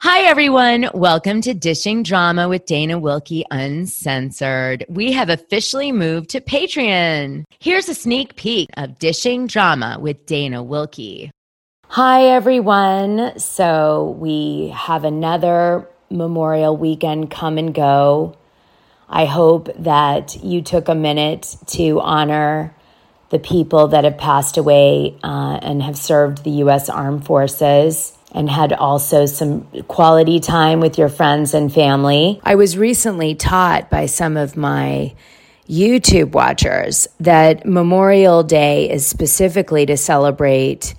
[0.00, 0.88] Hi, everyone.
[0.94, 4.84] Welcome to Dishing Drama with Dana Wilkey Uncensored.
[4.88, 7.42] We have officially moved to Patreon.
[7.58, 11.30] Here's a sneak peek of Dishing Drama with Dana Wilkey.
[11.88, 13.36] Hi, everyone.
[13.40, 18.36] So, we have another Memorial weekend come and go.
[19.08, 22.72] I hope that you took a minute to honor
[23.30, 26.88] the people that have passed away uh, and have served the U.S.
[26.88, 32.40] Armed Forces and had also some quality time with your friends and family.
[32.42, 35.14] I was recently taught by some of my
[35.68, 40.94] YouTube watchers that Memorial Day is specifically to celebrate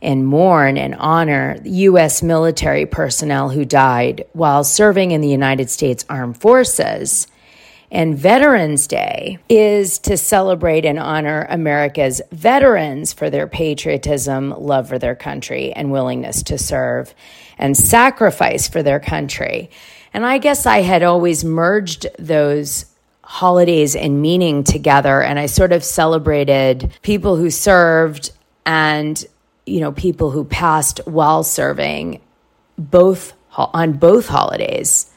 [0.00, 2.22] and mourn and honor U.S.
[2.22, 7.28] military personnel who died while serving in the United States Armed Forces.
[7.92, 14.98] And Veterans Day is to celebrate and honor America's veterans for their patriotism, love for
[14.98, 17.14] their country, and willingness to serve
[17.58, 19.68] and sacrifice for their country.
[20.14, 22.86] And I guess I had always merged those
[23.20, 28.32] holidays and meaning together and I sort of celebrated people who served
[28.66, 29.24] and
[29.64, 32.20] you know people who passed while serving
[32.76, 35.11] both on both holidays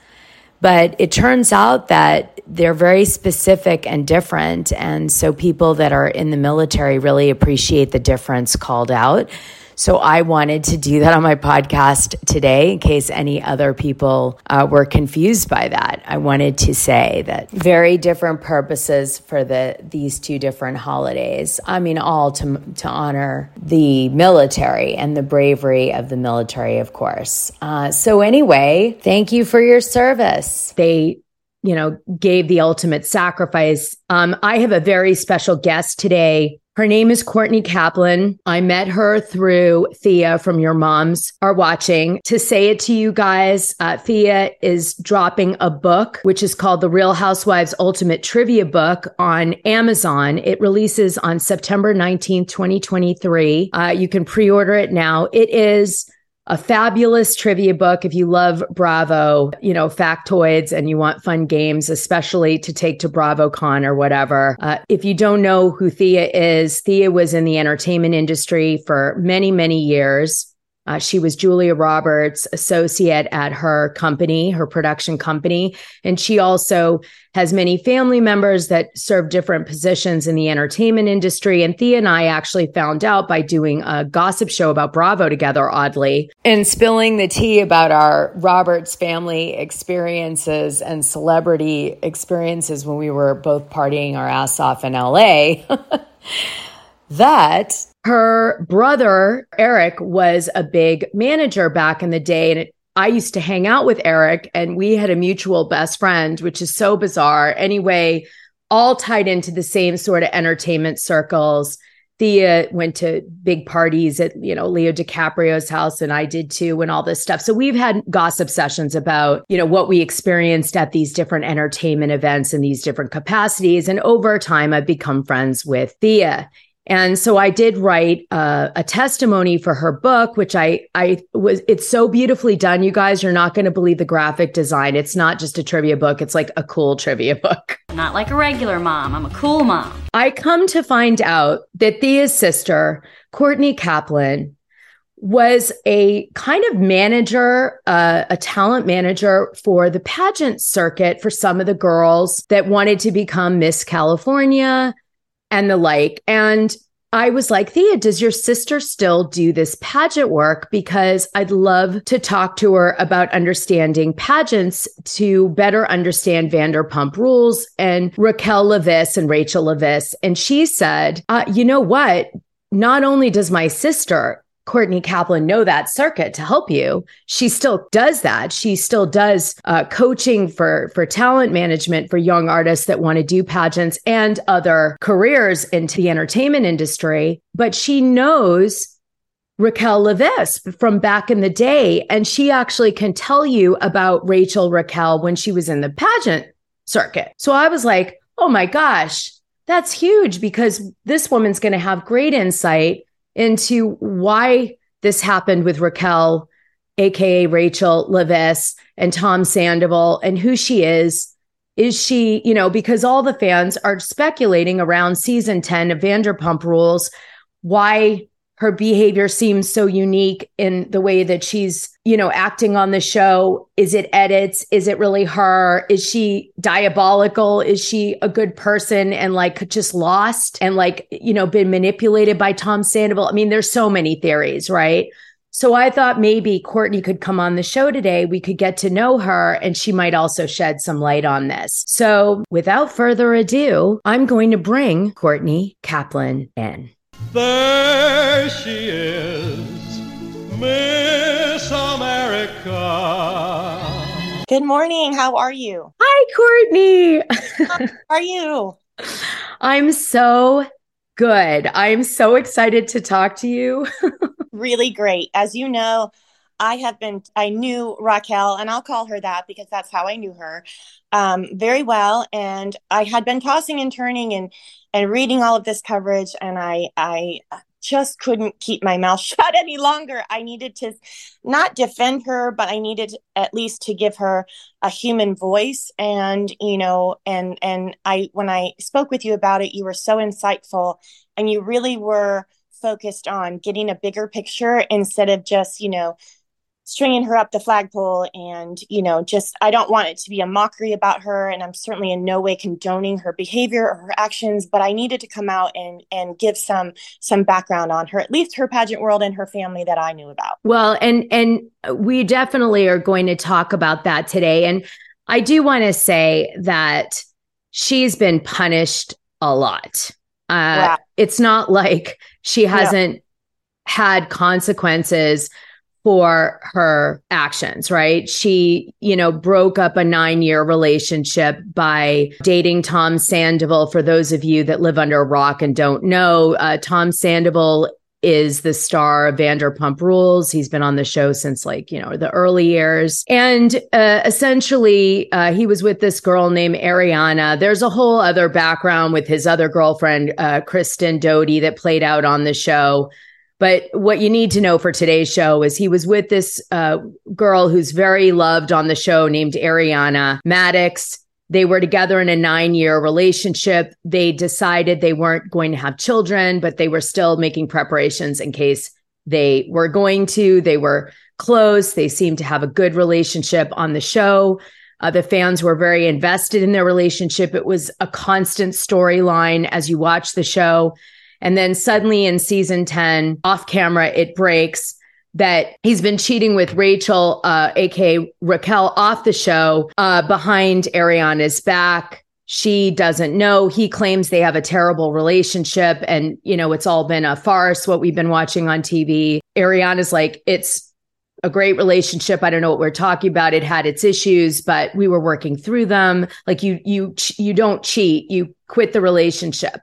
[0.62, 4.72] but it turns out that they're very specific and different.
[4.74, 9.30] And so people that are in the military really appreciate the difference called out.
[9.76, 14.40] So I wanted to do that on my podcast today in case any other people
[14.50, 16.02] uh, were confused by that.
[16.06, 21.60] I wanted to say that very different purposes for the these two different holidays.
[21.66, 26.94] I mean, all to to honor the military and the bravery of the military, of
[26.94, 27.52] course.
[27.62, 30.74] Uh, so anyway, thank you for your service.
[30.76, 31.20] They
[31.64, 33.98] you know, gave the ultimate sacrifice.
[34.08, 38.38] Um, I have a very special guest today her name is Courtney Kaplan.
[38.46, 42.20] I met her through Thea from Your Moms Are Watching.
[42.26, 46.82] To say it to you guys, uh, Thea is dropping a book, which is called
[46.82, 50.40] The Real Housewives Ultimate Trivia Book on Amazon.
[50.40, 53.70] It releases on September 19th, 2023.
[53.72, 55.30] Uh, you can pre order it now.
[55.32, 56.12] It is
[56.48, 61.46] a fabulous trivia book if you love Bravo, you know, factoids and you want fun
[61.46, 64.56] games, especially to take to BravoCon or whatever.
[64.60, 69.16] Uh, if you don't know who Thea is, Thea was in the entertainment industry for
[69.20, 70.55] many, many years.
[70.88, 75.76] Uh, she was Julia Roberts' associate at her company, her production company.
[76.04, 77.02] And she also
[77.34, 81.64] has many family members that serve different positions in the entertainment industry.
[81.64, 85.70] And Thea and I actually found out by doing a gossip show about Bravo together,
[85.70, 93.10] oddly, and spilling the tea about our Roberts family experiences and celebrity experiences when we
[93.10, 95.56] were both partying our ass off in LA.
[97.10, 102.52] that her brother, Eric, was a big manager back in the day.
[102.52, 106.00] And it, I used to hang out with Eric, and we had a mutual best
[106.00, 107.54] friend, which is so bizarre.
[107.58, 108.26] Anyway,
[108.70, 111.78] all tied into the same sort of entertainment circles.
[112.18, 116.82] Thea went to big parties at, you know, Leo DiCaprio's house and I did too
[116.82, 117.42] and all this stuff.
[117.42, 122.14] So we've had gossip sessions about, you know, what we experienced at these different entertainment
[122.14, 123.90] events in these different capacities.
[123.90, 126.50] And over time, I've become friends with Thea.
[126.88, 131.62] And so I did write uh, a testimony for her book, which I I was.
[131.68, 133.24] It's so beautifully done, you guys.
[133.24, 134.96] You're not going to believe the graphic design.
[134.96, 136.22] It's not just a trivia book.
[136.22, 137.80] It's like a cool trivia book.
[137.94, 139.16] Not like a regular mom.
[139.16, 140.00] I'm a cool mom.
[140.14, 144.56] I come to find out that Thea's sister, Courtney Kaplan,
[145.18, 151.60] was a kind of manager, uh, a talent manager for the pageant circuit for some
[151.60, 154.94] of the girls that wanted to become Miss California
[155.56, 156.22] and the like.
[156.28, 156.76] And
[157.14, 160.68] I was like, Thea, does your sister still do this pageant work?
[160.70, 167.68] Because I'd love to talk to her about understanding pageants to better understand Vanderpump Rules
[167.80, 170.14] and Raquel Leviss and Rachel Leviss.
[170.22, 172.32] And she said, uh, you know what?
[172.74, 177.06] Not only does my sister Courtney Kaplan know that circuit to help you.
[177.28, 178.52] She still does that.
[178.52, 183.24] She still does uh, coaching for for talent management for young artists that want to
[183.24, 187.42] do pageants and other careers into the entertainment industry.
[187.54, 188.96] But she knows
[189.58, 194.70] Raquel Leviss from back in the day, and she actually can tell you about Rachel
[194.70, 196.48] Raquel when she was in the pageant
[196.86, 197.34] circuit.
[197.38, 199.32] So I was like, oh my gosh,
[199.66, 203.04] that's huge because this woman's going to have great insight
[203.36, 206.50] into why this happened with Raquel,
[206.98, 211.32] aka Rachel Leviss, and Tom Sandoval, and who she is.
[211.78, 216.64] Is she, you know, because all the fans are speculating around season 10 of Vanderpump
[216.64, 217.12] Rules,
[217.64, 222.92] why her behavior seems so unique in the way that she's, you know, acting on
[222.92, 223.68] the show.
[223.76, 224.66] Is it edits?
[224.72, 225.86] Is it really her?
[225.90, 227.60] Is she diabolical?
[227.60, 232.38] Is she a good person and like just lost and like, you know, been manipulated
[232.38, 233.28] by Tom Sandoval?
[233.28, 235.08] I mean, there's so many theories, right?
[235.52, 238.26] So I thought maybe Courtney could come on the show today.
[238.26, 241.86] We could get to know her and she might also shed some light on this.
[241.88, 246.95] So without further ado, I'm going to bring Courtney Kaplan in.
[247.32, 250.00] There she is,
[250.58, 252.74] Miss America.
[254.48, 255.14] Good morning.
[255.14, 255.94] How are you?
[256.02, 257.24] Hi, Courtney.
[257.68, 257.80] How
[258.10, 258.78] are you?
[259.62, 260.66] I'm so
[261.16, 261.68] good.
[261.74, 263.88] I'm so excited to talk to you.
[264.52, 265.30] really great.
[265.34, 266.12] As you know,
[266.60, 270.16] I have been, I knew Raquel, and I'll call her that because that's how I
[270.16, 270.64] knew her
[271.12, 272.26] um, very well.
[272.32, 274.54] And I had been tossing and turning and,
[274.96, 277.42] and reading all of this coverage, and I, I
[277.84, 280.24] just couldn't keep my mouth shut any longer.
[280.30, 280.94] I needed to
[281.44, 284.46] not defend her, but I needed at least to give her
[284.82, 285.92] a human voice.
[286.00, 289.94] And, you know, and, and I, when I spoke with you about it, you were
[289.94, 290.96] so insightful
[291.36, 292.48] and you really were
[292.82, 296.16] focused on getting a bigger picture instead of just, you know,
[296.86, 300.40] stringing her up the flagpole and you know just i don't want it to be
[300.40, 304.12] a mockery about her and i'm certainly in no way condoning her behavior or her
[304.18, 308.20] actions but i needed to come out and and give some some background on her
[308.20, 311.60] at least her pageant world and her family that i knew about well and and
[311.94, 314.86] we definitely are going to talk about that today and
[315.28, 317.24] i do want to say that
[317.72, 320.12] she's been punished a lot
[320.50, 320.98] uh wow.
[321.18, 323.22] it's not like she hasn't no.
[323.88, 325.50] had consequences
[326.06, 328.30] for her actions, right?
[328.30, 333.88] She, you know, broke up a nine year relationship by dating Tom Sandoval.
[333.88, 337.92] For those of you that live under a rock and don't know, uh, Tom Sandoval
[338.22, 340.52] is the star of Vanderpump Rules.
[340.52, 343.24] He's been on the show since like, you know, the early years.
[343.28, 347.60] And uh, essentially, uh, he was with this girl named Ariana.
[347.60, 352.26] There's a whole other background with his other girlfriend, uh, Kristen Doute, that played out
[352.26, 353.10] on the show.
[353.60, 356.98] But what you need to know for today's show is he was with this uh,
[357.34, 361.18] girl who's very loved on the show named Ariana Madix.
[361.50, 363.94] They were together in a nine year relationship.
[364.04, 368.52] They decided they weren't going to have children, but they were still making preparations in
[368.52, 368.92] case
[369.26, 370.60] they were going to.
[370.60, 371.94] They were close.
[371.94, 374.60] They seemed to have a good relationship on the show.
[375.00, 377.54] Uh, the fans were very invested in their relationship.
[377.54, 380.96] It was a constant storyline as you watch the show.
[381.42, 384.96] And then suddenly in season 10, off camera, it breaks
[385.36, 391.60] that he's been cheating with Rachel, uh, aka Raquel, off the show uh, behind Ariana's
[391.62, 392.24] back.
[392.48, 393.68] She doesn't know.
[393.68, 397.88] He claims they have a terrible relationship and, you know, it's all been a farce,
[397.88, 399.40] what we've been watching on TV.
[399.58, 400.94] Ariana's like, it's
[401.44, 402.44] a great relationship.
[402.44, 403.54] I don't know what we're talking about.
[403.54, 406.28] It had its issues, but we were working through them.
[406.48, 408.30] Like you, you, you don't cheat.
[408.32, 409.82] You quit the relationship.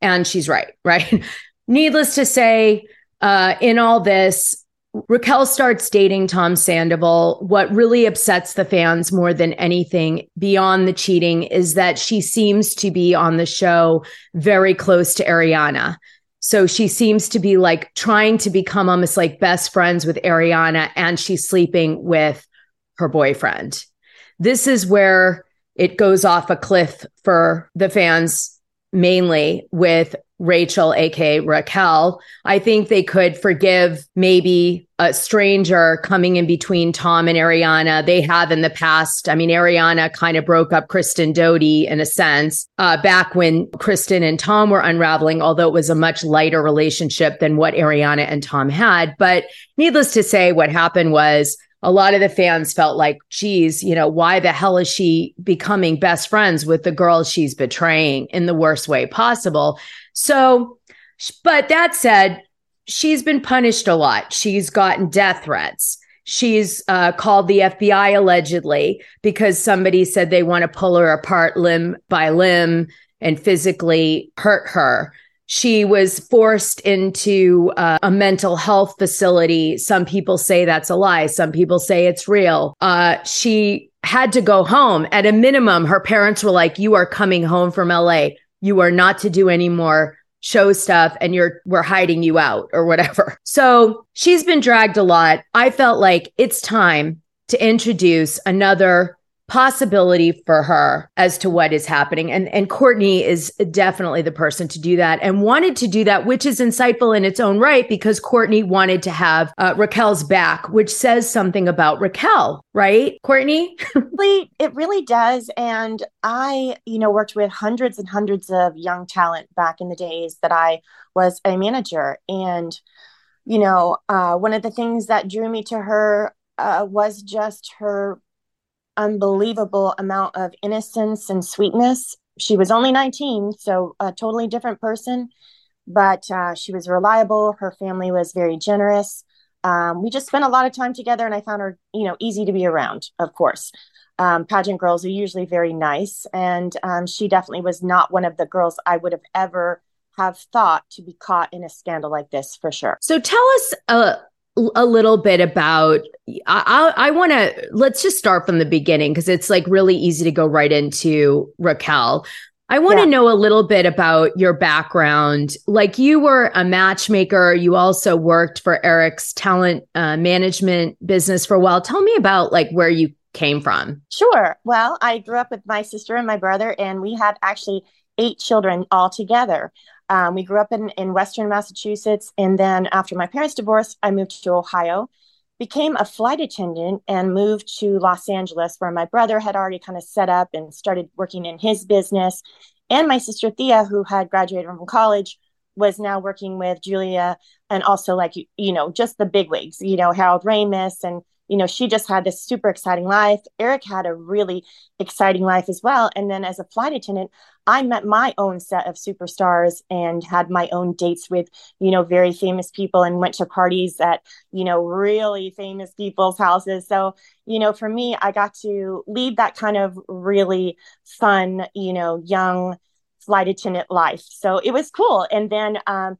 [0.00, 1.22] And she's right, right?
[1.66, 2.86] Needless to say,
[3.20, 4.64] uh, in all this,
[5.08, 7.44] Raquel starts dating Tom Sandoval.
[7.46, 12.74] What really upsets the fans more than anything beyond the cheating is that she seems
[12.76, 14.04] to be on the show
[14.34, 15.96] very close to Ariana.
[16.40, 20.90] So she seems to be like trying to become almost like best friends with Ariana,
[20.96, 22.46] and she's sleeping with
[22.96, 23.84] her boyfriend.
[24.38, 25.44] This is where
[25.74, 28.57] it goes off a cliff for the fans
[28.92, 32.20] mainly with Rachel, aka Raquel.
[32.44, 38.06] I think they could forgive maybe a stranger coming in between Tom and Ariana.
[38.06, 39.28] They have in the past.
[39.28, 43.68] I mean, Ariana kind of broke up Kristen Doute in a sense uh, back when
[43.78, 48.26] Kristen and Tom were unraveling, although it was a much lighter relationship than what Ariana
[48.28, 49.14] and Tom had.
[49.18, 49.44] But
[49.76, 53.94] needless to say, what happened was a lot of the fans felt like, geez, you
[53.94, 58.46] know, why the hell is she becoming best friends with the girl she's betraying in
[58.46, 59.78] the worst way possible?
[60.12, 60.78] So,
[61.44, 62.42] but that said,
[62.86, 64.32] she's been punished a lot.
[64.32, 65.98] She's gotten death threats.
[66.24, 71.56] She's uh, called the FBI allegedly because somebody said they want to pull her apart
[71.56, 72.88] limb by limb
[73.20, 75.12] and physically hurt her.
[75.50, 79.78] She was forced into uh, a mental health facility.
[79.78, 81.24] Some people say that's a lie.
[81.26, 82.76] Some people say it's real.
[82.82, 85.06] Uh, she had to go home.
[85.10, 88.28] At a minimum, her parents were like, You are coming home from LA.
[88.60, 92.70] You are not to do any more show stuff and you're we're hiding you out
[92.72, 93.36] or whatever.
[93.44, 95.42] So she's been dragged a lot.
[95.52, 99.17] I felt like it's time to introduce another
[99.48, 102.30] possibility for her as to what is happening.
[102.30, 106.26] And and Courtney is definitely the person to do that and wanted to do that,
[106.26, 110.68] which is insightful in its own right because Courtney wanted to have uh, Raquel's back,
[110.68, 113.18] which says something about Raquel, right?
[113.22, 113.76] Courtney?
[113.94, 115.50] it really does.
[115.56, 119.96] And I, you know, worked with hundreds and hundreds of young talent back in the
[119.96, 120.82] days that I
[121.14, 122.18] was a manager.
[122.28, 122.78] And,
[123.46, 127.72] you know, uh, one of the things that drew me to her uh, was just
[127.78, 128.20] her
[128.98, 132.16] unbelievable amount of innocence and sweetness.
[132.38, 135.30] She was only 19, so a totally different person,
[135.86, 137.56] but uh, she was reliable.
[137.58, 139.24] Her family was very generous.
[139.64, 142.16] Um, we just spent a lot of time together, and I found her, you know,
[142.20, 143.08] easy to be around.
[143.18, 143.72] Of course,
[144.18, 148.36] um, pageant girls are usually very nice, and um, she definitely was not one of
[148.36, 149.82] the girls I would have ever
[150.16, 152.98] have thought to be caught in a scandal like this for sure.
[153.00, 154.16] So tell us uh,
[154.74, 156.00] a little bit about
[156.46, 160.24] i i, want to let's just start from the beginning because it's like really easy
[160.24, 162.26] to go right into raquel.
[162.70, 163.10] I want to yeah.
[163.10, 165.56] know a little bit about your background.
[165.66, 167.54] Like you were a matchmaker.
[167.54, 171.80] You also worked for eric's talent uh, management business for a while.
[171.80, 174.02] Tell me about like where you came from.
[174.10, 174.58] Sure.
[174.64, 177.82] Well i grew up with my sister and my brother and we had actually
[178.18, 179.72] eight children all together
[180.08, 182.32] um, we grew up in, in Western Massachusetts.
[182.38, 185.08] And then after my parents' divorce, I moved to Ohio,
[185.58, 189.98] became a flight attendant, and moved to Los Angeles, where my brother had already kind
[189.98, 192.42] of set up and started working in his business.
[192.90, 195.38] And my sister Thea, who had graduated from college,
[195.76, 197.38] was now working with Julia
[197.70, 201.66] and also like you know just the bigwigs, you know Harold Ramis and you know,
[201.66, 203.40] she just had this super exciting life.
[203.58, 204.64] Eric had a really
[204.98, 206.10] exciting life as well.
[206.14, 207.30] And then as a flight attendant,
[207.66, 211.48] I met my own set of superstars and had my own dates with,
[211.80, 216.38] you know, very famous people and went to parties at, you know, really famous people's
[216.38, 216.86] houses.
[216.86, 217.14] So,
[217.46, 222.22] you know, for me, I got to lead that kind of really fun, you know,
[222.24, 222.76] young
[223.20, 224.22] flight attendant life.
[224.26, 225.26] So it was cool.
[225.30, 226.18] And then, um,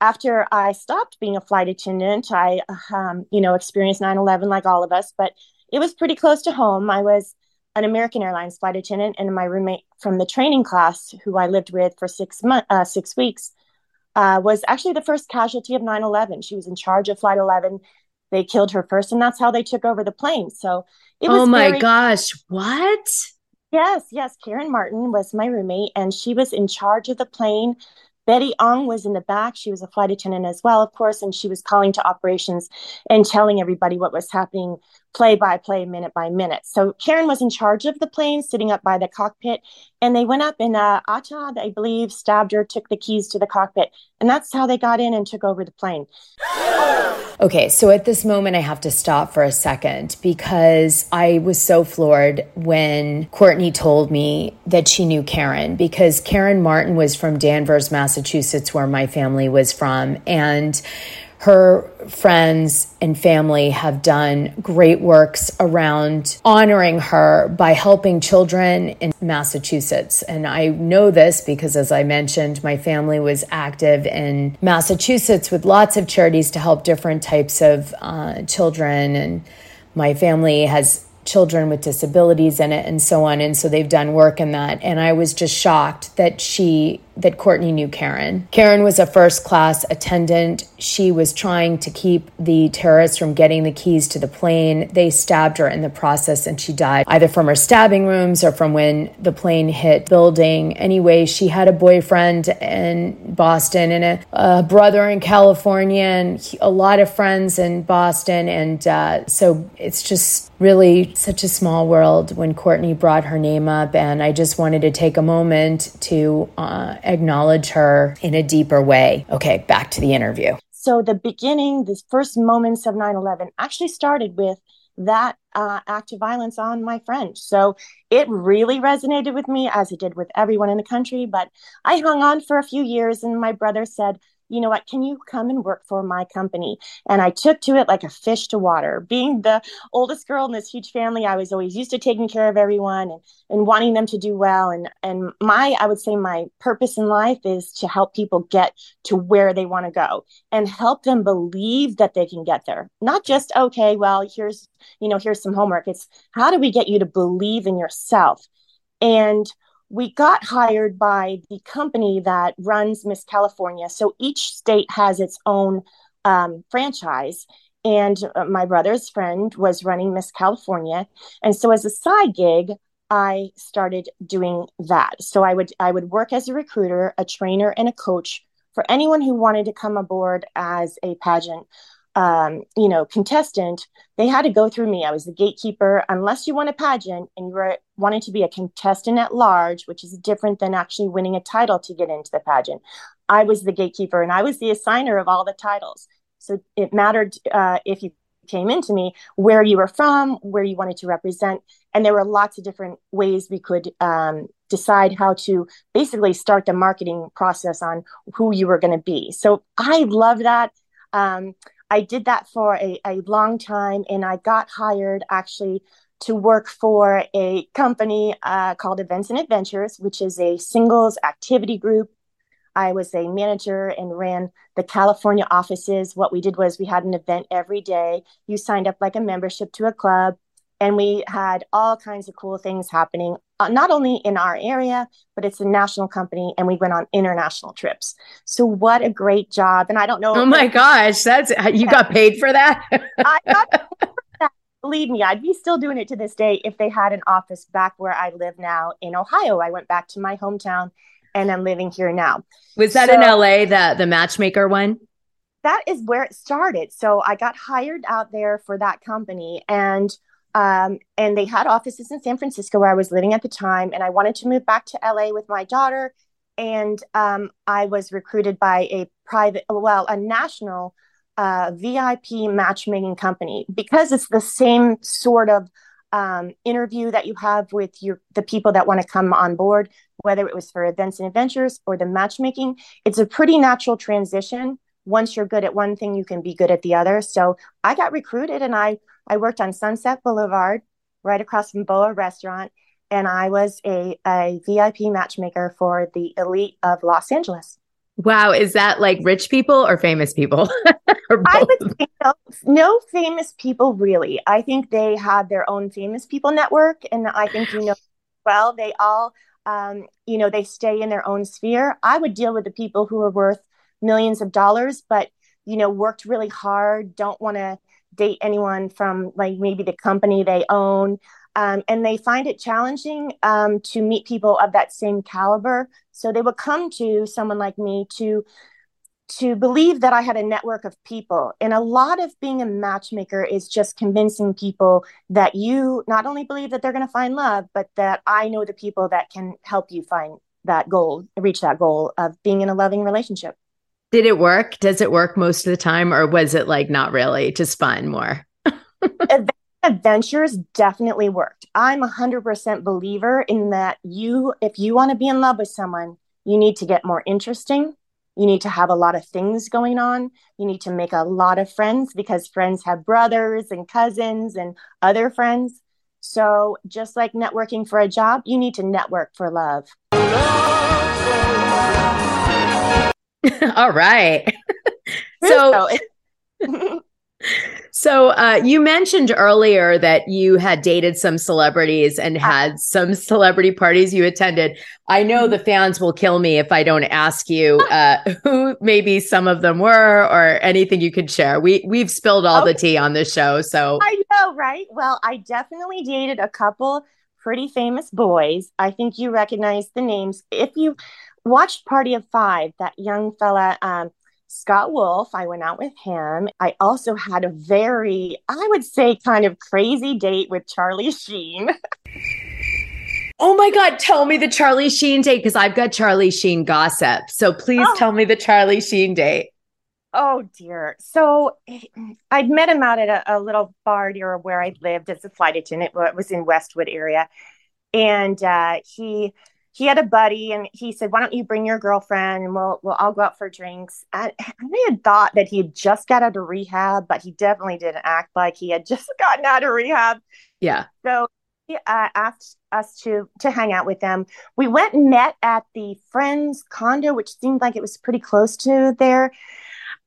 [0.00, 2.60] after I stopped being a flight attendant, I,
[2.92, 5.32] um, you know, experienced 9 11 like all of us, but
[5.72, 6.90] it was pretty close to home.
[6.90, 7.34] I was
[7.76, 11.72] an American Airlines flight attendant, and my roommate from the training class, who I lived
[11.72, 13.52] with for six months, uh, six weeks,
[14.14, 16.42] uh, was actually the first casualty of 9 11.
[16.42, 17.80] She was in charge of Flight 11.
[18.30, 20.50] They killed her first, and that's how they took over the plane.
[20.50, 20.86] So
[21.20, 21.42] it was.
[21.42, 22.30] Oh my very- gosh.
[22.48, 23.08] What?
[23.72, 24.36] Yes, yes.
[24.44, 27.74] Karen Martin was my roommate, and she was in charge of the plane.
[28.26, 29.54] Betty Ong was in the back.
[29.56, 32.68] She was a flight attendant as well, of course, and she was calling to operations
[33.10, 34.76] and telling everybody what was happening
[35.14, 36.62] play by play, minute by minute.
[36.64, 39.60] So Karen was in charge of the plane, sitting up by the cockpit,
[40.02, 43.46] and they went up and uh, I believe, stabbed her, took the keys to the
[43.46, 43.90] cockpit,
[44.20, 46.06] and that's how they got in and took over the plane.
[47.40, 51.60] Okay, so at this moment, I have to stop for a second because I was
[51.60, 57.38] so floored when Courtney told me that she knew Karen because Karen Martin was from
[57.38, 60.18] Danvers, Massachusetts, where my family was from.
[60.26, 60.80] And
[61.44, 69.12] her friends and family have done great works around honoring her by helping children in
[69.20, 70.22] Massachusetts.
[70.22, 75.66] And I know this because, as I mentioned, my family was active in Massachusetts with
[75.66, 79.14] lots of charities to help different types of uh, children.
[79.14, 79.44] And
[79.94, 83.42] my family has children with disabilities in it and so on.
[83.42, 84.82] And so they've done work in that.
[84.82, 88.48] And I was just shocked that she that Courtney knew Karen.
[88.50, 90.64] Karen was a first class attendant.
[90.78, 94.92] She was trying to keep the terrorists from getting the keys to the plane.
[94.92, 98.52] They stabbed her in the process and she died either from her stabbing wounds or
[98.52, 100.76] from when the plane hit building.
[100.76, 106.70] Anyway, she had a boyfriend in Boston and a, a brother in California and a
[106.70, 108.48] lot of friends in Boston.
[108.48, 113.68] And uh, so it's just really such a small world when Courtney brought her name
[113.68, 113.94] up.
[113.94, 118.82] And I just wanted to take a moment to uh, acknowledge her in a deeper
[118.82, 119.26] way.
[119.30, 120.56] Okay, back to the interview.
[120.72, 124.58] So, the beginning, the first moments of 9 11 actually started with
[124.96, 127.36] that uh, act of violence on my friend.
[127.36, 127.76] So
[128.10, 131.26] it really resonated with me as it did with everyone in the country.
[131.26, 131.48] But
[131.84, 135.02] I hung on for a few years, and my brother said, you know what, can
[135.02, 136.78] you come and work for my company?
[137.08, 139.00] And I took to it like a fish to water.
[139.00, 142.48] Being the oldest girl in this huge family, I was always used to taking care
[142.48, 143.20] of everyone and,
[143.50, 144.70] and wanting them to do well.
[144.70, 148.74] And, and my, I would say my purpose in life is to help people get
[149.04, 152.90] to where they want to go and help them believe that they can get there.
[153.00, 154.68] Not just, okay, well, here's,
[155.00, 155.88] you know, here's some homework.
[155.88, 158.46] It's how do we get you to believe in yourself?
[159.00, 159.46] And
[159.94, 163.88] we got hired by the company that runs Miss California.
[163.88, 165.82] So each state has its own
[166.24, 167.46] um, franchise.
[167.84, 171.06] and uh, my brother's friend was running Miss California.
[171.42, 172.72] And so as a side gig,
[173.10, 175.22] I started doing that.
[175.22, 178.84] So I would I would work as a recruiter, a trainer, and a coach for
[178.88, 181.66] anyone who wanted to come aboard as a pageant
[182.14, 185.04] um, you know, contestant, they had to go through me.
[185.04, 186.04] I was the gatekeeper.
[186.08, 189.84] Unless you won a pageant and you were wanted to be a contestant at large,
[189.86, 192.82] which is different than actually winning a title to get into the pageant,
[193.28, 196.08] I was the gatekeeper and I was the assigner of all the titles.
[196.38, 198.12] So it mattered uh, if you
[198.46, 202.24] came into me where you were from, where you wanted to represent, and there were
[202.24, 207.82] lots of different ways we could um, decide how to basically start the marketing process
[207.82, 208.04] on
[208.34, 209.32] who you were going to be.
[209.32, 210.72] So I love that.
[211.12, 211.54] Um,
[211.94, 215.82] I did that for a, a long time, and I got hired actually
[216.20, 221.78] to work for a company uh, called Events and Adventures, which is a singles activity
[221.78, 222.10] group
[222.76, 226.16] I was a manager and ran the California offices.
[226.16, 228.22] What we did was we had an event every day.
[228.46, 230.36] You signed up like a membership to a club,
[230.80, 235.08] and we had all kinds of cool things happening, uh, not only in our area,
[235.34, 238.14] but it's a national company, and we went on international trips.
[238.44, 239.86] So, what a great job!
[239.88, 240.34] And I don't know.
[240.34, 242.84] Oh my gosh, that's you got paid for that.
[243.18, 243.68] I got
[244.00, 244.08] for
[244.40, 244.52] that.
[244.82, 247.64] believe me, I'd be still doing it to this day if they had an office
[247.64, 249.60] back where I live now in Ohio.
[249.60, 250.90] I went back to my hometown
[251.34, 252.44] and I'm living here now.
[252.76, 254.98] Was that so, in LA, the the matchmaker one?
[255.62, 256.92] That is where it started.
[256.92, 260.14] So I got hired out there for that company and
[260.54, 263.92] um, and they had offices in San Francisco where I was living at the time.
[263.92, 266.14] And I wanted to move back to LA with my daughter.
[266.56, 270.94] And um, I was recruited by a private, well, a national
[271.36, 275.68] uh, VIP matchmaking company because it's the same sort of
[276.12, 279.88] um, interview that you have with your the people that want to come on board,
[280.18, 282.78] whether it was for events and adventures or the matchmaking.
[283.04, 284.78] It's a pretty natural transition.
[285.04, 287.20] Once you're good at one thing, you can be good at the other.
[287.20, 290.82] So I got recruited and I I worked on Sunset Boulevard,
[291.22, 292.72] right across from Boa Restaurant,
[293.10, 297.78] and I was a, a VIP matchmaker for the elite of Los Angeles.
[298.16, 300.68] Wow, is that like rich people or famous people?
[301.30, 302.34] or I would say no,
[302.64, 304.40] no, famous people really.
[304.46, 307.94] I think they have their own famous people network, and I think you know
[308.46, 308.74] well.
[308.74, 309.32] They all,
[309.66, 311.98] um, you know, they stay in their own sphere.
[312.02, 313.58] I would deal with the people who are worth
[314.04, 315.30] millions of dollars, but
[315.64, 317.78] you know, worked really hard, don't want to
[318.14, 321.18] date anyone from like maybe the company they own.
[321.56, 325.88] Um, and they find it challenging um, to meet people of that same caliber.
[326.10, 328.44] So they would come to someone like me to
[329.26, 331.52] to believe that I had a network of people.
[331.58, 336.44] And a lot of being a matchmaker is just convincing people that you not only
[336.44, 339.54] believe that they're going to find love, but that I know the people that can
[339.62, 343.56] help you find that goal, reach that goal of being in a loving relationship.
[344.14, 344.78] Did it work?
[344.78, 348.06] Does it work most of the time, or was it like not really, just fun
[348.06, 348.46] more?
[349.82, 351.66] adventures definitely worked.
[351.74, 355.58] I'm a hundred percent believer in that you, if you want to be in love
[355.58, 357.96] with someone, you need to get more interesting.
[358.36, 360.30] You need to have a lot of things going on.
[360.58, 364.76] You need to make a lot of friends because friends have brothers and cousins and
[365.02, 365.82] other friends.
[366.20, 369.88] So, just like networking for a job, you need to network for love.
[373.76, 374.52] All right.
[375.44, 375.88] so,
[377.90, 383.70] so uh, you mentioned earlier that you had dated some celebrities and had some celebrity
[383.70, 384.78] parties you attended.
[385.08, 389.20] I know the fans will kill me if I don't ask you uh, who maybe
[389.20, 391.60] some of them were or anything you could share.
[391.60, 392.72] We we've spilled all okay.
[392.72, 394.86] the tea on this show, so I know, right?
[394.90, 397.04] Well, I definitely dated a couple
[397.44, 398.72] pretty famous boys.
[398.78, 400.96] I think you recognize the names if you
[401.44, 402.72] watched Party of Five.
[402.78, 403.78] That young fella.
[403.82, 404.10] Um,
[404.54, 405.34] Scott Wolf.
[405.34, 406.48] I went out with him.
[406.60, 411.70] I also had a very, I would say, kind of crazy date with Charlie Sheen.
[413.40, 417.28] oh my God, tell me the Charlie Sheen date because I've got Charlie Sheen gossip.
[417.28, 417.96] So please oh.
[417.98, 419.50] tell me the Charlie Sheen date.
[420.12, 420.94] Oh dear.
[421.00, 421.56] So
[422.30, 425.30] I'd met him out at a, a little bar near where I lived as a
[425.30, 425.92] flight attendant.
[425.96, 427.28] It was in Westwood area.
[427.92, 429.34] And uh, he
[429.74, 432.78] he had a buddy and he said, Why don't you bring your girlfriend and we'll,
[432.84, 434.04] we'll all go out for drinks?
[434.12, 437.78] I, I had thought that he had just got out of rehab, but he definitely
[437.78, 440.18] didn't act like he had just gotten out of rehab.
[440.60, 440.86] Yeah.
[441.04, 441.26] So
[441.66, 444.26] he uh, asked us to to hang out with them.
[444.56, 448.56] We went and met at the friend's condo, which seemed like it was pretty close
[448.58, 449.32] to there.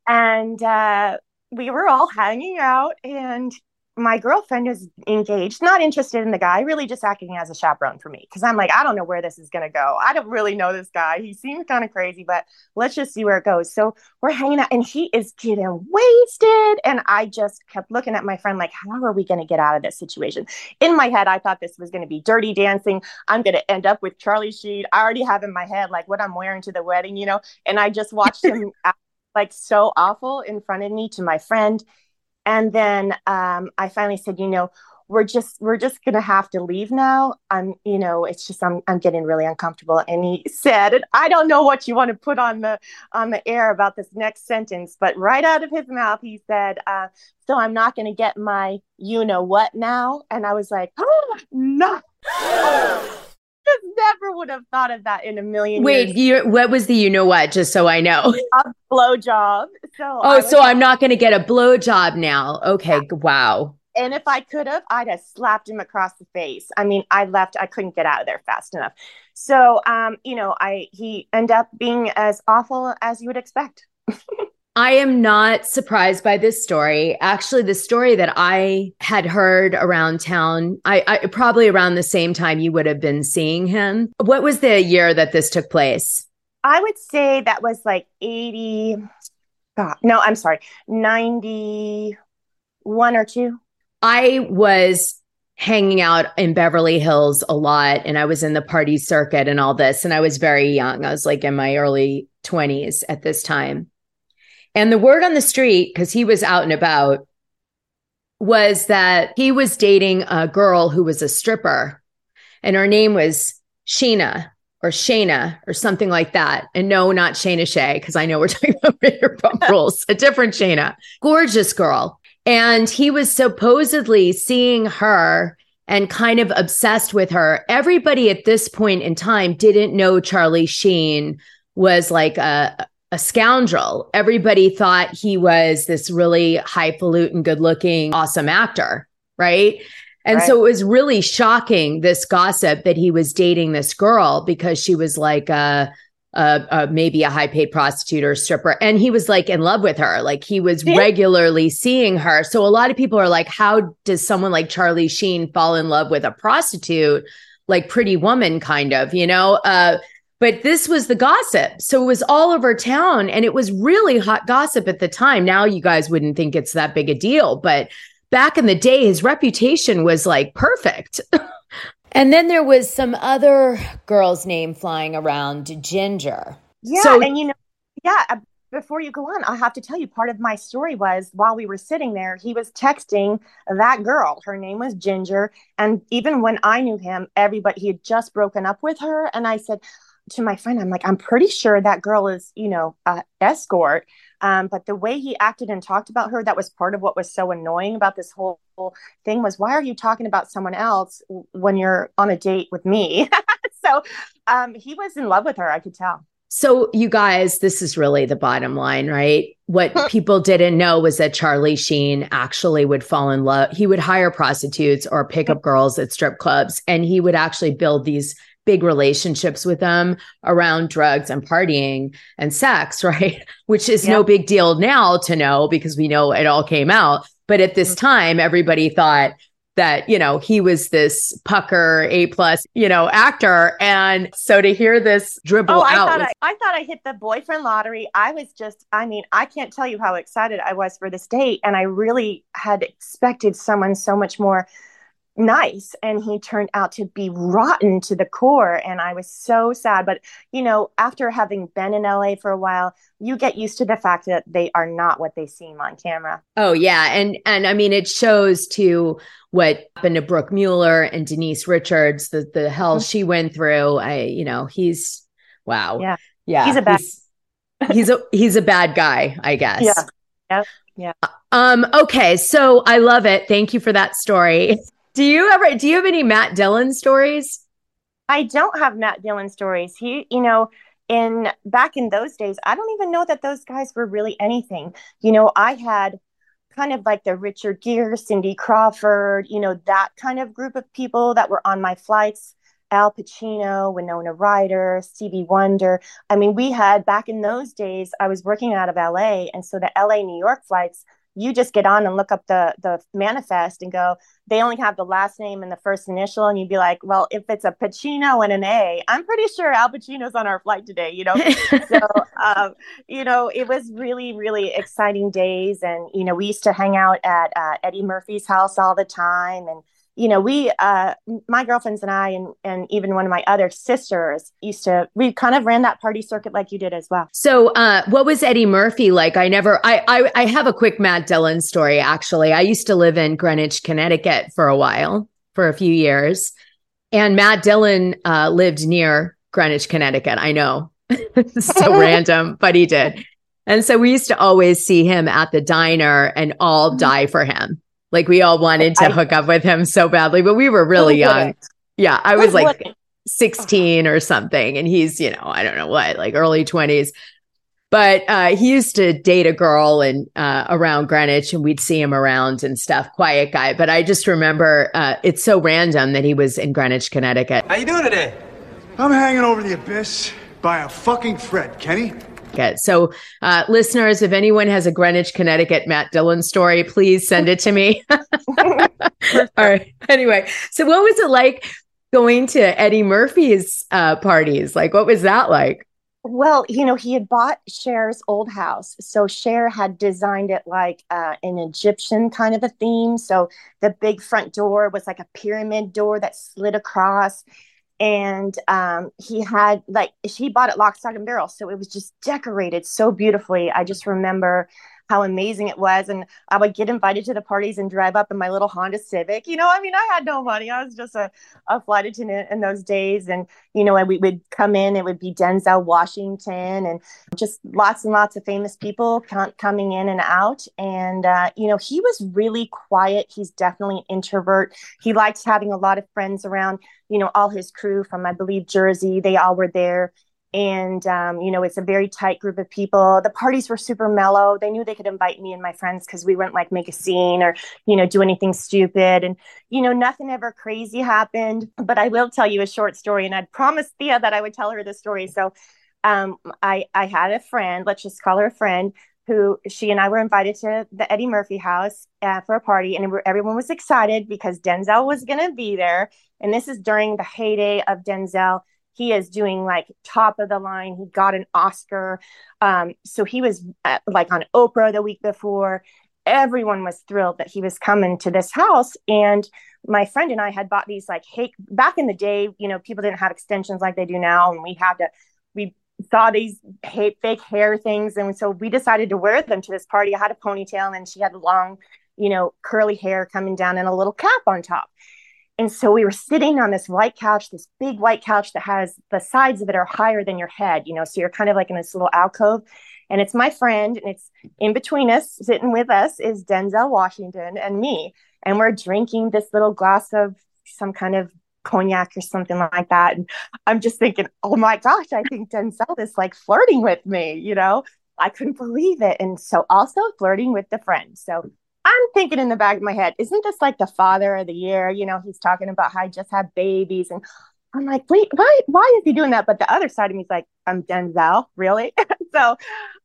[0.07, 1.17] And uh,
[1.51, 3.51] we were all hanging out and
[3.97, 7.97] my girlfriend is engaged, not interested in the guy, really just acting as a chaperone
[7.97, 8.27] for me.
[8.31, 9.97] Cause I'm like, I don't know where this is to go.
[10.01, 11.19] I don't really know this guy.
[11.19, 13.73] He seems kind of crazy, but let's just see where it goes.
[13.73, 16.79] So we're hanging out and he is getting wasted.
[16.85, 19.75] And I just kept looking at my friend, like, how are we to get out
[19.75, 20.45] of this situation?
[20.79, 23.01] In my head, I thought this was to be dirty dancing.
[23.27, 24.85] I'm to end up with Charlie Sheen.
[24.91, 27.41] I already have in my head, like, what I'm wearing to the wedding, you know?
[27.65, 28.99] And I just watched him act
[29.35, 31.83] like so awful in front of me to my friend
[32.47, 34.71] and then um, i finally said you know
[35.07, 37.35] we're just we're just gonna have to leave now.
[37.49, 40.03] I'm you know it's just i'm, I'm getting really uncomfortable.
[40.07, 42.79] And he said and i don't know what you want to put on the
[43.13, 46.79] on the air about this next sentence but right out of his mouth he said
[46.87, 47.07] uh,
[47.45, 50.23] so i'm not gonna get my you know what now?
[50.31, 52.01] And i was like oh no
[53.95, 56.43] never would have thought of that in a million Wait, years.
[56.45, 57.51] you what was the you know what?
[57.51, 58.33] Just so I know.
[58.53, 59.67] A blowjob.
[59.95, 62.59] So oh, so I'm not going to get a blowjob now.
[62.65, 63.01] Okay, yeah.
[63.11, 63.75] wow.
[63.95, 66.69] And if I could have, I'd have slapped him across the face.
[66.77, 67.57] I mean, I left.
[67.59, 68.93] I couldn't get out of there fast enough.
[69.33, 73.87] So, um, you know, I he ended up being as awful as you would expect.
[74.77, 77.17] I am not surprised by this story.
[77.19, 82.35] Actually, the story that I had heard around town, I, I, probably around the same
[82.35, 84.13] time you would have been seeing him.
[84.17, 86.27] What was the year that this took place?
[86.63, 88.97] I would say that was like 80.
[89.75, 93.57] God, no, I'm sorry, 91 or two.
[94.03, 95.19] I was
[95.55, 99.59] hanging out in Beverly Hills a lot and I was in the party circuit and
[99.59, 100.05] all this.
[100.05, 101.03] And I was very young.
[101.03, 103.89] I was like in my early 20s at this time.
[104.77, 107.27] And the word on the street, because he was out and about,
[108.39, 111.99] was that he was dating a girl who was a stripper
[112.61, 114.51] and her name was Sheena
[114.83, 116.67] or Shayna or something like that.
[116.75, 120.53] And no, not Scheana Shay, because I know we're talking about Vanderpump Rules, a different
[120.53, 122.19] Shayna, gorgeous girl.
[122.45, 127.65] And he was supposedly seeing her and kind of obsessed with her.
[127.67, 131.39] Everybody at this point in time didn't know Charlie Sheen
[131.73, 134.09] was like a, a scoundrel.
[134.13, 139.07] Everybody thought he was this really highfalutin, good looking, awesome actor.
[139.37, 139.81] Right.
[140.25, 140.47] And right.
[140.47, 144.93] so it was really shocking this gossip that he was dating this girl because she
[144.93, 145.93] was like a,
[146.33, 148.75] a, a maybe a high paid prostitute or stripper.
[148.81, 150.21] And he was like in love with her.
[150.21, 150.97] Like he was yeah.
[150.97, 152.43] regularly seeing her.
[152.43, 155.87] So a lot of people are like, how does someone like Charlie Sheen fall in
[155.87, 157.23] love with a prostitute?
[157.69, 159.61] Like pretty woman kind of, you know?
[159.63, 159.99] Uh,
[160.39, 161.81] but this was the gossip.
[161.81, 165.45] So it was all over town and it was really hot gossip at the time.
[165.45, 167.89] Now you guys wouldn't think it's that big a deal, but
[168.29, 171.21] back in the day, his reputation was like perfect.
[172.11, 176.55] and then there was some other girl's name flying around, Ginger.
[176.83, 177.01] Yeah.
[177.01, 177.53] So, and you know,
[178.03, 178.37] yeah, uh,
[178.71, 181.55] before you go on, I have to tell you part of my story was while
[181.55, 184.41] we were sitting there, he was texting that girl.
[184.43, 185.51] Her name was Ginger.
[185.77, 189.29] And even when I knew him, everybody, he had just broken up with her.
[189.33, 189.79] And I said,
[190.31, 194.07] to my friend, I'm like, I'm pretty sure that girl is, you know, a escort.
[194.41, 197.15] Um, but the way he acted and talked about her, that was part of what
[197.15, 198.59] was so annoying about this whole
[199.25, 201.21] thing was why are you talking about someone else
[201.53, 203.29] when you're on a date with me?
[203.83, 204.03] so
[204.47, 206.25] um, he was in love with her, I could tell.
[206.49, 209.57] So, you guys, this is really the bottom line, right?
[209.65, 213.75] What people didn't know was that Charlie Sheen actually would fall in love.
[213.75, 217.71] He would hire prostitutes or pick up girls at strip clubs, and he would actually
[217.71, 218.35] build these
[218.67, 223.43] big relationships with them around drugs and partying and sex, right?
[223.65, 224.13] Which is yeah.
[224.13, 227.27] no big deal now to know because we know it all came out.
[227.47, 228.05] But at this mm-hmm.
[228.05, 229.31] time, everybody thought
[229.77, 233.77] that, you know, he was this pucker A plus, you know, actor.
[233.79, 236.07] And so to hear this dribble oh, I out.
[236.09, 238.09] Thought was- I, I thought I hit the boyfriend lottery.
[238.13, 241.27] I was just, I mean, I can't tell you how excited I was for this
[241.27, 241.61] date.
[241.63, 244.67] And I really had expected someone so much more
[245.37, 249.71] nice and he turned out to be rotten to the core and i was so
[249.73, 250.05] sad.
[250.05, 250.21] But
[250.51, 253.97] you know after having been in la for a while you get used to the
[253.97, 256.41] fact that they are not what they seem on camera.
[256.55, 259.19] Oh yeah and and i mean it shows to
[259.51, 263.03] what happened to brooke mueller and denise richards the the hell mm-hmm.
[263.03, 263.97] she went through.
[263.97, 265.25] I you know he's
[265.65, 265.99] wow.
[265.99, 266.17] Yeah.
[266.45, 267.27] Yeah he's a bad he's,
[267.91, 269.83] he's a he's a bad guy i guess.
[269.83, 270.03] Yeah.
[270.49, 270.63] Yeah.
[270.95, 273.47] Yeah um okay so i love it.
[273.47, 274.79] Thank you for that story
[275.17, 277.65] do you ever do you have any Matt Dillon stories?
[278.29, 279.95] I don't have Matt Dillon stories.
[279.97, 280.69] He, you know,
[281.07, 284.93] in back in those days, I don't even know that those guys were really anything.
[285.21, 286.19] You know, I had
[286.75, 290.93] kind of like the Richard Gere, Cindy Crawford, you know, that kind of group of
[290.93, 292.53] people that were on my flights.
[292.91, 295.99] Al Pacino, Winona Ryder, Stevie Wonder.
[296.29, 299.47] I mean, we had back in those days, I was working out of LA.
[299.53, 301.03] And so the LA New York flights,
[301.37, 304.15] you just get on and look up the the manifest and go
[304.47, 307.27] they only have the last name and the first initial and you'd be like well
[307.31, 310.85] if it's a pacino and an a i'm pretty sure al pacino's on our flight
[310.85, 311.35] today you know?
[311.87, 311.99] So
[312.43, 312.75] um,
[313.07, 315.83] you know it was really really exciting days.
[315.83, 319.05] And you know we used to hang out at uh, eddie murphy's house all the
[319.05, 319.67] time.
[319.67, 319.83] And
[320.17, 321.13] you know, we, uh,
[321.47, 325.31] my girlfriends and I, and, and even one of my other sisters used to, we
[325.31, 327.29] kind of ran that party circuit like you did as well.
[327.33, 329.37] So, uh, what was Eddie Murphy like?
[329.37, 332.51] I never, I, I, I have a quick Matt Dillon story, actually.
[332.51, 336.51] I used to live in Greenwich, Connecticut for a while, for a few years.
[337.11, 340.39] And Matt Dillon uh, lived near Greenwich, Connecticut.
[340.39, 340.91] I know.
[341.59, 343.23] so random, but he did.
[343.67, 346.97] And so we used to always see him at the diner and all mm-hmm.
[346.97, 347.81] die for him.
[348.11, 350.85] Like we all wanted to I, hook up with him so badly, but we were
[350.85, 351.55] really young.
[351.97, 352.81] Yeah, I was like
[353.27, 354.77] 16 or something.
[354.77, 357.09] And he's, you know, I don't know what, like early 20s.
[357.89, 362.01] But uh, he used to date a girl and uh, around Greenwich, and we'd see
[362.01, 363.09] him around and stuff.
[363.13, 367.11] Quiet guy, but I just remember uh, it's so random that he was in Greenwich,
[367.11, 367.65] Connecticut.
[367.65, 368.33] How you doing today?
[368.97, 372.13] I'm hanging over the abyss by a fucking thread, Kenny.
[372.51, 372.79] Connecticut.
[372.79, 377.59] So, uh, listeners, if anyone has a Greenwich, Connecticut Matt Dillon story, please send it
[377.59, 378.03] to me.
[378.09, 379.93] All right.
[380.09, 381.65] Anyway, so what was it like
[382.13, 384.75] going to Eddie Murphy's uh, parties?
[384.75, 385.87] Like, what was that like?
[386.23, 388.97] Well, you know, he had bought Cher's old house.
[388.99, 393.17] So Cher had designed it like uh, an Egyptian kind of a theme.
[393.17, 393.49] So
[393.81, 397.45] the big front door was like a pyramid door that slid across
[397.99, 401.87] and um, he had like he bought it lock stock and barrel so it was
[401.87, 403.71] just decorated so beautifully.
[403.71, 404.69] I just remember
[405.09, 406.09] how amazing it was.
[406.09, 408.99] And I would get invited to the parties and drive up in my little Honda
[408.99, 409.47] Civic.
[409.47, 410.69] You know, I mean, I had no money.
[410.69, 411.31] I was just a,
[411.67, 413.27] a flight attendant in those days.
[413.29, 417.01] And, you know, we would come in, it would be Denzel Washington and
[417.35, 419.23] just lots and lots of famous people
[419.57, 420.65] coming in and out.
[420.77, 423.31] And, uh, you know, he was really quiet.
[423.33, 424.75] He's definitely an introvert.
[425.01, 428.33] He liked having a lot of friends around, you know, all his crew from, I
[428.33, 429.19] believe, Jersey.
[429.19, 430.13] They all were there
[430.57, 433.21] and um, you know it's a very tight group of people.
[433.23, 434.57] The parties were super mellow.
[434.59, 436.91] They knew they could invite me and my friends because we wouldn't like make a
[436.91, 439.23] scene or you know do anything stupid.
[439.23, 439.35] And
[439.69, 441.69] you know nothing ever crazy happened.
[441.77, 444.53] But i will tell you a short story and i'd promised thea that i would
[444.53, 445.27] tell her the story.
[445.27, 445.53] So
[446.03, 448.93] um, I, I had a friend let's just call her a friend
[449.27, 452.95] who she and I were invited to the Eddie Murphy house uh, for a party,
[452.95, 456.09] and everyone was excited because Denzel was going to be there.
[456.39, 458.61] And this is during the heyday of Denzel
[458.97, 460.95] he is doing like top of the line.
[460.97, 462.19] He got an Oscar.
[462.61, 465.83] Um, so he was at, uh, like on Oprah the week before.
[466.25, 468.93] Everyone was thrilled that he was coming to this house.
[469.07, 469.47] And
[469.87, 472.79] my friend and I had bought these like hey back in the day, you know,
[472.79, 474.51] people didn't have extensions like they do now.
[474.51, 475.07] And we had to,
[475.53, 475.75] we
[476.11, 478.17] saw these fake hair things.
[478.17, 480.15] And so we decided to wear them to this party.
[480.15, 481.77] I had a ponytail and she had long,
[482.17, 484.89] you know, curly hair coming down and a little cap on top.
[485.59, 488.95] And so we were sitting on this white couch, this big white couch that has
[489.09, 491.55] the sides of it are higher than your head, you know, so you're kind of
[491.55, 492.61] like in this little alcove.
[493.09, 497.57] And it's my friend, and it's in between us, sitting with us is Denzel Washington
[497.57, 498.13] and me.
[498.43, 501.31] And we're drinking this little glass of some kind of
[501.63, 503.15] cognac or something like that.
[503.15, 503.29] And
[503.65, 507.55] I'm just thinking, oh my gosh, I think Denzel is like flirting with me, you
[507.55, 507.83] know?
[508.17, 509.17] I couldn't believe it.
[509.19, 511.17] And so also flirting with the friend.
[511.17, 511.51] So
[511.87, 514.53] I'm thinking in the back of my head, isn't this like the father of the
[514.53, 514.89] year?
[514.89, 517.11] You know, he's talking about how I just had babies.
[517.11, 517.23] And
[517.73, 519.45] I'm like, wait, why, why is he doing that?
[519.45, 521.93] But the other side of me is like, I'm Denzel, really?
[522.33, 522.57] so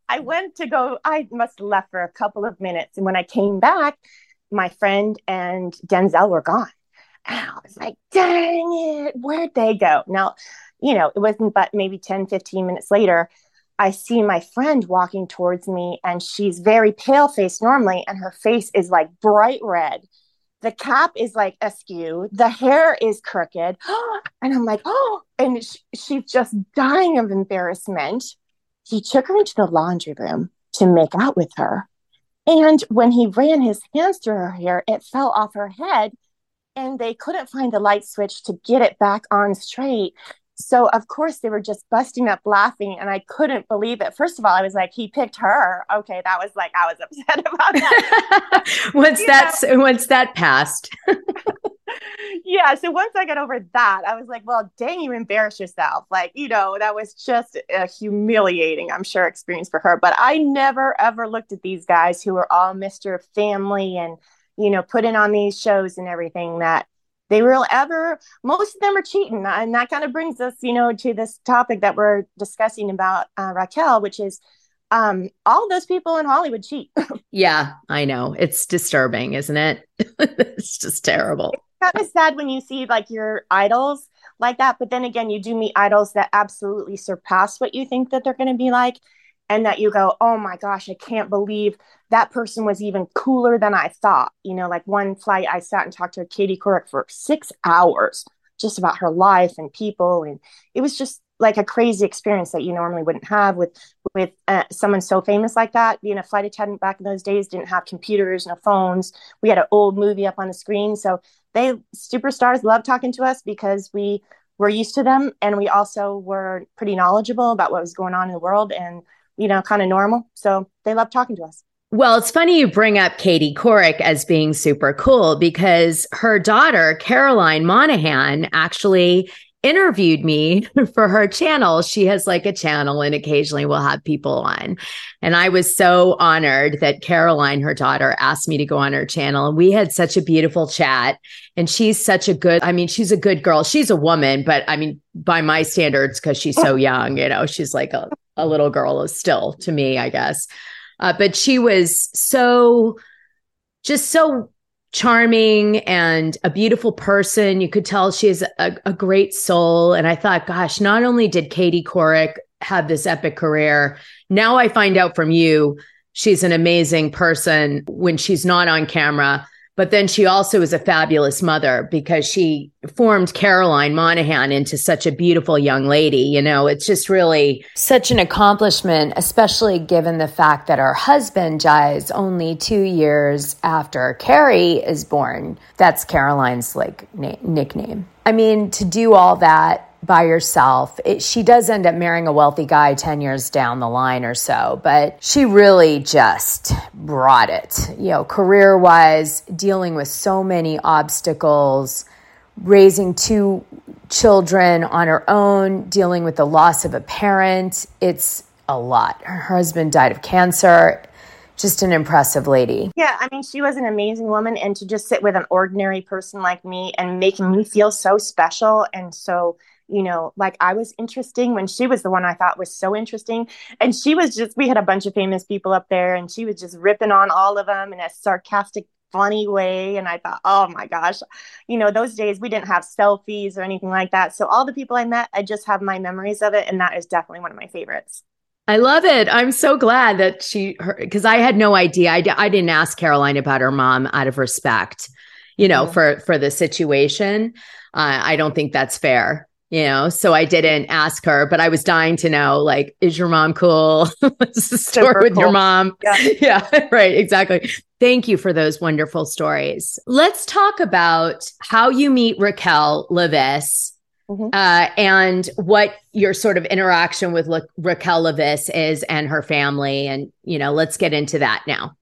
[0.09, 2.97] I went to go, I must have left for a couple of minutes.
[2.97, 3.99] And when I came back,
[4.51, 6.71] my friend and Denzel were gone.
[7.25, 10.03] And I was like, dang it, where'd they go?
[10.09, 10.35] Now,
[10.81, 13.31] you know, it wasn't but maybe 10, 15 minutes later,
[13.83, 18.31] I see my friend walking towards me and she's very pale faced normally, and her
[18.31, 20.03] face is like bright red.
[20.61, 23.77] The cap is like askew, the hair is crooked.
[24.40, 28.23] and I'm like, oh, and sh- she's just dying of embarrassment.
[28.87, 31.88] He took her into the laundry room to make out with her.
[32.47, 36.12] And when he ran his hands through her hair, it fell off her head
[36.77, 40.14] and they couldn't find the light switch to get it back on straight.
[40.55, 44.15] So of course they were just busting up laughing and I couldn't believe it.
[44.15, 45.85] First of all, I was like, he picked her.
[45.93, 48.91] Okay, that was like I was upset about that.
[48.95, 49.79] once that's know?
[49.79, 50.95] once that passed.
[52.45, 52.75] yeah.
[52.75, 56.05] So once I got over that, I was like, well, dang, you embarrassed yourself.
[56.11, 59.99] Like, you know, that was just a humiliating, I'm sure, experience for her.
[60.01, 63.19] But I never ever looked at these guys who were all Mr.
[63.35, 64.19] Family and,
[64.57, 66.87] you know, putting on these shows and everything that
[67.33, 70.73] they will ever most of them are cheating and that kind of brings us you
[70.73, 74.40] know to this topic that we're discussing about uh, raquel which is
[74.92, 76.90] um, all those people in Hollywood cheat.
[77.33, 78.37] yeah, I know.
[78.38, 79.88] It's disturbing, isn't it?
[79.99, 81.55] it's just terrible.
[81.55, 84.07] It's kind of sad when you see like your idols
[84.38, 88.11] like that, but then again, you do meet idols that absolutely surpass what you think
[88.11, 88.99] that they're going to be like,
[89.48, 91.76] and that you go, "Oh my gosh, I can't believe
[92.11, 95.85] that person was even cooler than I thought." You know, like one flight, I sat
[95.85, 98.24] and talked to Katie Couric for six hours
[98.59, 100.40] just about her life and people, and
[100.74, 103.76] it was just like a crazy experience that you normally wouldn't have with
[104.14, 106.00] with uh, someone so famous like that.
[106.00, 109.12] Being a flight attendant back in those days didn't have computers no phones.
[109.42, 110.96] We had an old movie up on the screen.
[110.96, 111.20] So
[111.55, 114.22] they superstars love talking to us because we
[114.59, 118.28] were used to them and we also were pretty knowledgeable about what was going on
[118.28, 118.72] in the world.
[118.72, 119.02] And
[119.37, 120.29] you know kind of normal.
[120.35, 121.64] So they love talking to us.
[121.90, 126.95] Well, it's funny you bring up Katie Couric as being super cool because her daughter,
[127.01, 129.31] Caroline Monahan, actually
[129.62, 131.83] interviewed me for her channel.
[131.83, 134.77] She has like a channel and occasionally we'll have people on.
[135.20, 139.07] And I was so honored that Caroline, her daughter, asked me to go on her
[139.07, 139.48] channel.
[139.48, 141.18] And we had such a beautiful chat.
[141.57, 143.62] And she's such a good, I mean, she's a good girl.
[143.62, 147.46] She's a woman, but I mean, by my standards, because she's so young, you know,
[147.46, 150.46] she's like a, a little girl still to me, I guess.
[150.98, 152.98] Uh, but she was so,
[153.83, 154.51] just so
[154.92, 157.61] charming and a beautiful person.
[157.61, 159.94] You could tell she has a, a, great soul.
[159.94, 164.68] And I thought, gosh, not only did Katie Couric have this epic career, now I
[164.68, 165.78] find out from you,
[166.12, 169.48] she's an amazing person when she's not on camera.
[169.75, 175.07] But then she also is a fabulous mother because she formed Caroline Monahan into such
[175.07, 176.19] a beautiful young lady.
[176.19, 181.61] You know, it's just really such an accomplishment, especially given the fact that her husband
[181.61, 185.59] dies only two years after Carrie is born.
[185.79, 188.07] That's Caroline's like na- nickname.
[188.27, 190.99] I mean, to do all that by yourself.
[191.05, 194.35] It, she does end up marrying a wealthy guy 10 years down the line or
[194.35, 200.79] so, but she really just brought it, you know, career wise, dealing with so many
[200.81, 202.05] obstacles,
[202.62, 203.65] raising two
[204.11, 207.87] children on her own, dealing with the loss of a parent.
[208.01, 209.23] It's a lot.
[209.25, 211.03] Her husband died of cancer.
[211.57, 212.91] Just an impressive lady.
[212.97, 214.57] Yeah, I mean, she was an amazing woman.
[214.57, 218.19] And to just sit with an ordinary person like me and making me feel so
[218.19, 222.35] special and so you know, like I was interesting when she was the one I
[222.35, 223.49] thought was so interesting.
[223.81, 226.45] And she was just, we had a bunch of famous people up there and she
[226.45, 229.97] was just ripping on all of them in a sarcastic, funny way.
[229.97, 231.21] And I thought, oh my gosh,
[231.68, 234.35] you know, those days we didn't have selfies or anything like that.
[234.35, 236.66] So all the people I met, I just have my memories of it.
[236.66, 238.23] And that is definitely one of my favorites.
[238.68, 239.29] I love it.
[239.29, 242.11] I'm so glad that she, because I had no idea.
[242.11, 245.11] I, I didn't ask Caroline about her mom out of respect,
[245.57, 245.90] you know, yeah.
[245.90, 247.55] for for the situation.
[247.92, 251.69] Uh, I don't think that's fair you know so i didn't ask her but i
[251.69, 255.45] was dying to know like is your mom cool what's the story with cool.
[255.45, 256.17] your mom yeah.
[256.41, 262.39] yeah right exactly thank you for those wonderful stories let's talk about how you meet
[262.39, 263.93] raquel leviss
[264.29, 264.49] mm-hmm.
[264.53, 270.07] uh, and what your sort of interaction with La- raquel leviss is and her family
[270.07, 271.97] and you know let's get into that now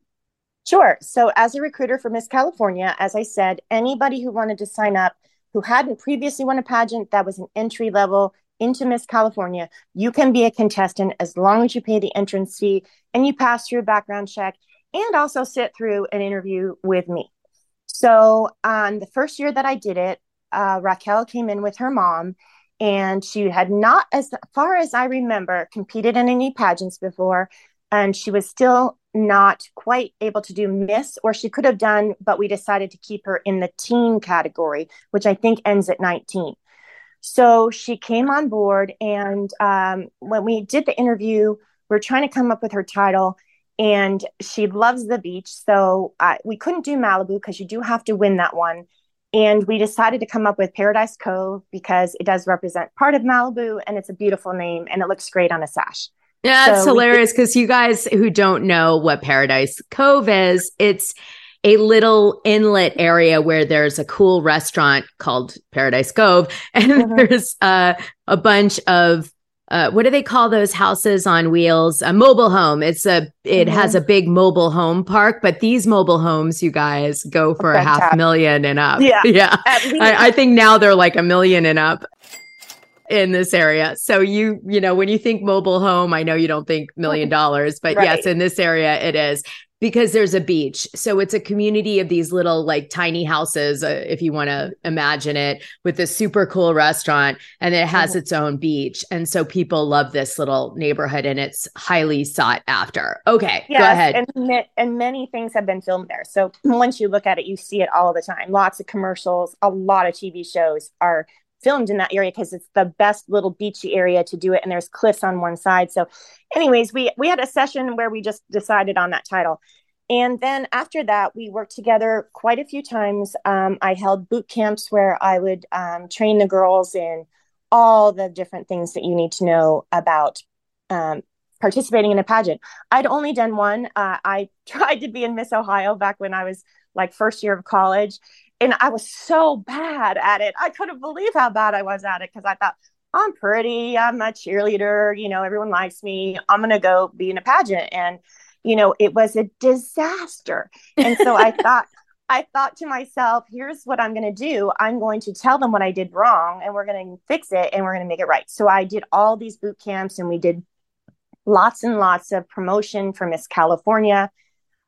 [0.69, 0.99] Sure.
[1.01, 4.95] So, as a recruiter for Miss California, as I said, anybody who wanted to sign
[4.95, 5.17] up
[5.53, 10.13] who hadn't previously won a pageant that was an entry level into Miss California, you
[10.13, 12.85] can be a contestant as long as you pay the entrance fee
[13.15, 14.57] and you pass through a background check
[14.93, 17.31] and also sit through an interview with me.
[17.87, 20.21] So, on the first year that I did it,
[20.53, 22.37] uh, Raquel came in with her mom,
[22.79, 27.51] and she had not, as far as I remember, competed in any pageants before.
[27.93, 32.15] And she was still not quite able to do Miss, or she could have done,
[32.21, 36.01] but we decided to keep her in the teen category, which I think ends at
[36.01, 36.55] 19.
[37.21, 41.57] So she came on board, and um, when we did the interview,
[41.89, 43.37] we are trying to come up with her title,
[43.79, 45.49] and she loves the beach.
[45.49, 48.85] So uh, we couldn't do Malibu because you do have to win that one.
[49.33, 53.23] And we decided to come up with Paradise Cove because it does represent part of
[53.23, 56.09] Malibu and it's a beautiful name and it looks great on a sash.
[56.43, 61.15] Yeah, it's so hilarious because you guys who don't know what Paradise Cove is, it's
[61.65, 67.17] a little inlet area where there's a cool restaurant called Paradise Cove, and mm-hmm.
[67.17, 67.95] there's uh,
[68.27, 69.31] a bunch of
[69.71, 72.03] uh, what do they call those houses on wheels?
[72.03, 72.83] A mobile home.
[72.83, 73.77] It's a it mm-hmm.
[73.77, 77.83] has a big mobile home park, but these mobile homes, you guys, go for a
[77.83, 79.01] half million and up.
[79.01, 79.57] Yeah, yeah.
[79.67, 82.05] I, I think now they're like a million and up
[83.11, 83.97] in this area.
[83.97, 87.29] So you, you know, when you think mobile home, I know you don't think million
[87.29, 88.05] dollars, but right.
[88.05, 89.43] yes, in this area it is.
[89.81, 90.87] because there's a beach.
[90.95, 94.73] So it's a community of these little like tiny houses, uh, if you want to
[94.85, 98.19] imagine it, with this super cool restaurant, and it has mm-hmm.
[98.19, 99.05] its own beach.
[99.11, 103.23] And so people love this little neighborhood, and it's highly sought after.
[103.27, 104.27] Okay, yes, go ahead.
[104.37, 106.25] And, and many things have been filmed there.
[106.29, 108.53] So once you look at it, you see it all the time.
[108.53, 111.27] Lots of commercials, a lot of TV shows are
[111.63, 114.73] filmed in that area because it's the best little beachy area to do it and
[114.73, 115.91] there's cliffs on one side.
[115.91, 116.07] So
[116.55, 119.61] anyways we we had a session where we just decided on that title.
[120.09, 123.37] And then after that we worked together quite a few times.
[123.45, 127.27] Um, i held boot camps where i would um, train the girls in
[127.73, 130.43] all the different things that you need to know about
[130.89, 131.23] um,
[131.61, 132.61] participating in a pageant.
[132.91, 133.87] I'd only done one.
[133.95, 137.53] Uh, i tried to be in miss ohio back when i was like first year
[137.53, 138.19] of college
[138.61, 140.55] and I was so bad at it.
[140.61, 142.77] I couldn't believe how bad I was at it because I thought,
[143.13, 146.39] I'm pretty, I'm a cheerleader, you know, everyone likes me.
[146.49, 147.89] I'm going to go be in a pageant.
[147.93, 148.21] And,
[148.63, 150.71] you know, it was a disaster.
[150.97, 151.87] And so I thought,
[152.29, 154.71] I thought to myself, here's what I'm going to do.
[154.79, 157.71] I'm going to tell them what I did wrong and we're going to fix it
[157.73, 158.49] and we're going to make it right.
[158.49, 160.65] So I did all these boot camps and we did
[161.47, 164.31] lots and lots of promotion for Miss California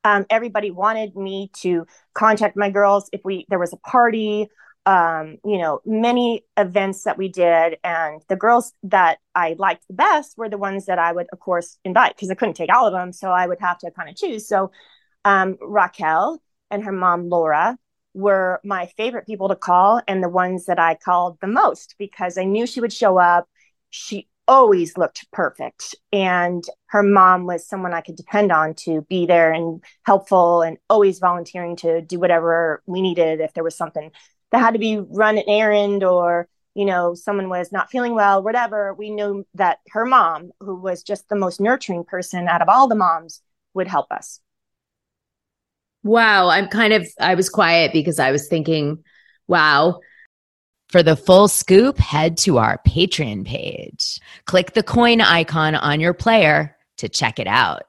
[0.05, 3.09] um, everybody wanted me to contact my girls.
[3.13, 4.49] If we there was a party
[4.85, 9.95] um, you know many events that we did and the girls that i liked the
[9.95, 12.87] best were the ones that i would of course invite because i couldn't take all
[12.87, 14.49] of them so i would have to kind of choose.
[14.49, 14.73] So
[15.25, 17.79] um, raquel and her mom laura
[18.15, 22.37] were my favorite people to call and the ones that i called the most because
[22.37, 23.49] i knew she would show up.
[23.91, 25.95] She always looked perfect.
[26.13, 30.79] And her mom was someone I could depend on to be there and helpful and
[30.89, 34.11] always volunteering to do whatever we needed if there was something
[34.51, 38.43] that had to be run an errand or you know someone was not feeling well
[38.43, 38.95] whatever.
[38.95, 42.89] We knew that her mom who was just the most nurturing person out of all
[42.89, 43.43] the moms
[43.75, 44.41] would help us.
[46.03, 46.49] Wow.
[46.49, 49.03] I'm kind of i was quiet because i was thinking
[49.47, 50.01] wow
[50.93, 54.21] for the full scoop, head to our Patreon page.
[54.45, 57.85] Click the coin icon on your player to check it out.